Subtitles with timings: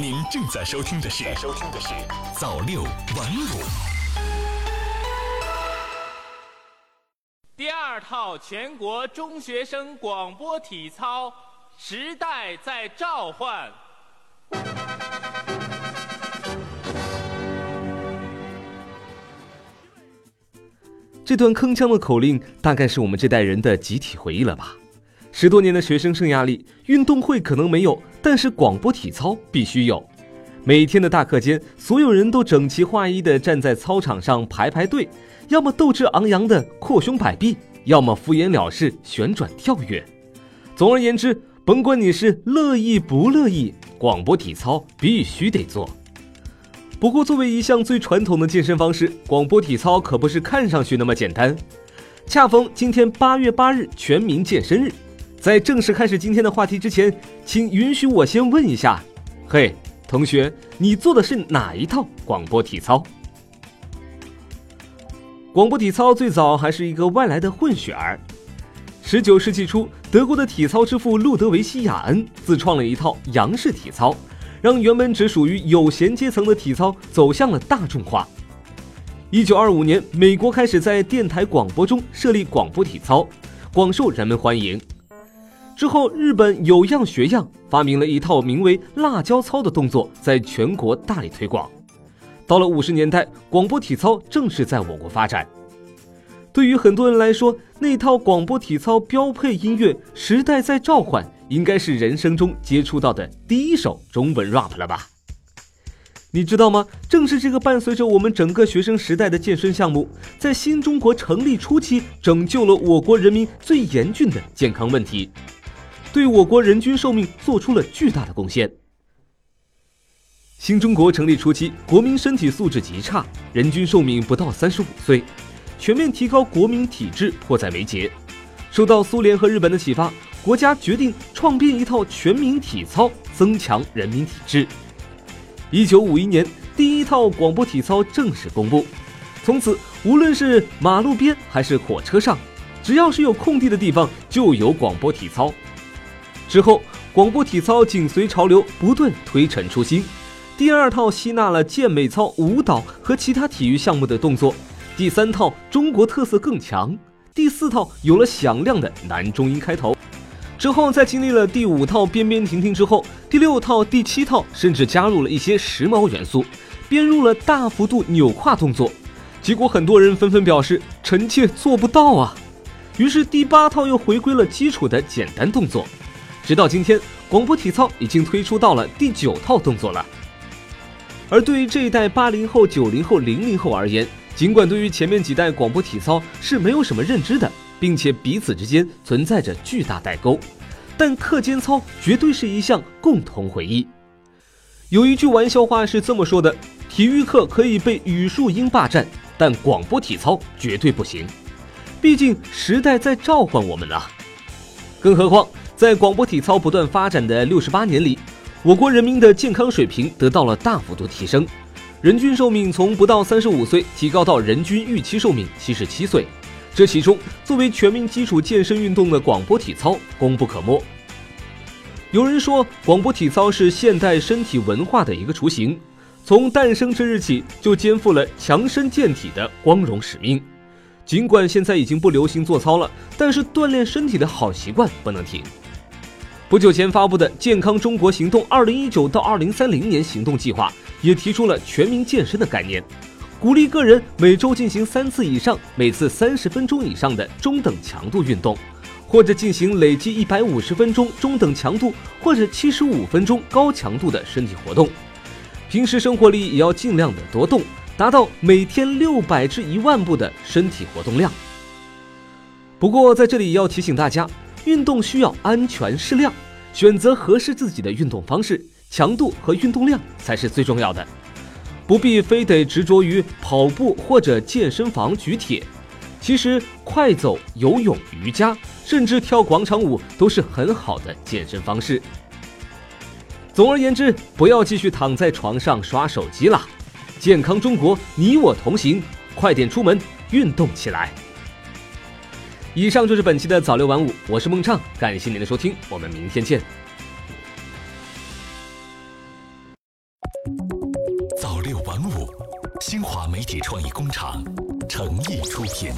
[0.00, 1.88] 您正在收听的是收听的是
[2.34, 3.60] 早六晚五。
[7.54, 11.30] 第二套全国中学生广播体操，
[11.76, 13.70] 时代在召唤。
[21.22, 24.74] 这段铿锵的口令，大概是我们这代人的集体回忆了吧？
[25.30, 30.04] 十多年的学生生涯里，运动会可能没有，但是广播体操必须有。
[30.64, 35.08] 每天的大课间，所有人都整齐划一地站在操场上排排队，
[35.48, 40.04] 要么斗志昂扬的扩胸摆臂，要么敷衍了事旋转跳跃。
[40.76, 45.88] 总而言之，甭管你是乐意不乐意，广播体操必须得做。
[46.98, 51.56] 不过，作为一项最传统的健身方式，广播体操可不是看上去那么简单。
[52.26, 54.92] 恰逢今天八月八日全民健身日，
[55.40, 57.10] 在正式开始今天的话题之前，
[57.46, 59.02] 请允许我先问一下，
[59.48, 59.74] 嘿，
[60.06, 63.02] 同学，你做的是哪一套广播体操？
[65.54, 68.20] 广播体操最早还是一个外来的混血儿。
[69.02, 74.14] 十九世纪初，德国的体操之父路德维希·雅恩自创了一套杨式体操。
[74.60, 78.28] 让原本只属于有闲阶层的体操走向了大众化。
[79.30, 83.26] 一九二五年，美国开始在电台广播中设立广播体操，
[83.72, 84.78] 广受人们欢迎。
[85.80, 91.70] 之后，日本有样学样，发明了一套名为“辣椒操”的动作，在全国大力推广。
[92.46, 95.48] 到了五十年代，广播体操正式在我国发展。
[96.52, 101.24] 对于很多人来说，那套广播体操标配音乐《时代在召唤》。
[101.48, 105.06] 应该是人生中接触到的第一首中文 rap 了吧？
[106.30, 106.86] 你知道吗？
[107.08, 110.06] 正是这个伴随着我们整个学生时代的健身项目，
[110.38, 115.30] 在新中国成立初期，拯救了我国人民最严峻的健康问题，
[116.12, 118.70] 对我国人均寿命做出了巨大的贡献。
[120.58, 125.22] 新中国成立初期，国民身体素质极差，人均寿命不到三十五岁，
[125.78, 128.10] 全面提高国民体质迫在眉睫。
[128.70, 130.12] 受到苏联和日本的启发。
[130.42, 134.66] 国家决定创编一套全民体操，增强人民体质。
[135.70, 138.86] 一九五一年，第一套广播体操正式公布。
[139.44, 142.38] 从此，无论是马路边还是火车上，
[142.82, 145.52] 只要是有空地的地方，就有广播体操。
[146.50, 150.02] 之后，广播体操紧随潮流，不断推陈出新。
[150.58, 154.52] 第二套吸纳了健美操、舞蹈和其他体育项目的动作。
[154.96, 156.98] 第三套中国特色更强。
[157.32, 159.96] 第四套有了响亮的男中音开头。
[160.58, 166.44] 之后，在经历了第五套边边停停之后，第六套、第七套甚至加入了一些时髦元素，
[166.88, 168.90] 编入了大幅度扭胯动作。
[169.40, 172.34] 结果，很多人纷纷表示臣妾做不到啊。
[172.96, 175.86] 于是，第八套又回归了基础的简单动作。
[176.50, 180.04] 直到今天，广播体操已经推出到了第九套动作了。
[181.28, 187.48] 而对于这一代八零后、九零后、零零后而言，尽管对于前面几代广播体操是没有什么认知的。
[187.78, 190.40] 并且彼此之间存在着巨大代沟，
[190.96, 193.86] 但课间操绝对是一项共同回忆。
[194.88, 196.52] 有一句玩笑话是这么说的：
[196.88, 199.06] 体育课可以被语数英霸占，
[199.38, 201.24] 但广播体操绝对不行。
[202.02, 204.10] 毕竟时代在召唤我们啊！
[204.98, 205.48] 更何况
[205.80, 208.18] 在广播体操不断发展的六十八年里，
[208.62, 211.46] 我国人民的健康水平得到了大幅度提升，
[212.02, 216.26] 人均寿命从不到三十五岁提高到人均预期寿命七十七岁。
[216.74, 220.84] 这其中，作为全民基础健身运动的广播体操功不可没。
[222.10, 225.80] 有人说，广播体操是现代身体文化的一个雏形，
[226.26, 230.42] 从诞生之日起就肩负了强身健体的光荣使命。
[231.06, 235.42] 尽管现在已经不流行做操了，但是锻炼身体的好习惯不能停。
[236.50, 240.68] 不久前发布的《健康中国行动 （2019 到2030年行动计划）》
[241.06, 242.82] 也提出了全民健身的概念。
[243.38, 248.58] 鼓励个人每周进行三次以上、每次三十分钟以上的中等强度运动，
[249.06, 254.88] 或者进行累计一百五十分钟中等强度或者七十五分钟高强度的身体活动。
[255.68, 257.62] 平时生活里也要尽量的多动，
[257.96, 261.30] 达到每天六百至一万步的身体活动量。
[262.80, 264.28] 不过在这里要提醒大家，
[264.64, 266.32] 运动需要安全适量，
[266.72, 271.06] 选择合适自己的运动方式，强度和运动量才是最重要的。
[271.86, 275.62] 不必非得执着于跑步或者健身房举铁，
[276.20, 282.00] 其实快走、游泳、瑜伽，甚至跳广场舞都是很好的健身方式。
[283.52, 286.60] 总而言之，不要继续躺在床上刷手机了。
[287.18, 289.02] 健康中国，你我同行，
[289.34, 289.98] 快点出门
[290.30, 291.10] 运动起来。
[292.72, 296.60] 以上就是本期的早六晚五，我是孟畅，感谢您的收听，我们明天见。
[301.40, 302.32] 早六晚五，
[302.80, 304.44] 新华媒体创意工厂
[304.88, 305.92] 诚意出品。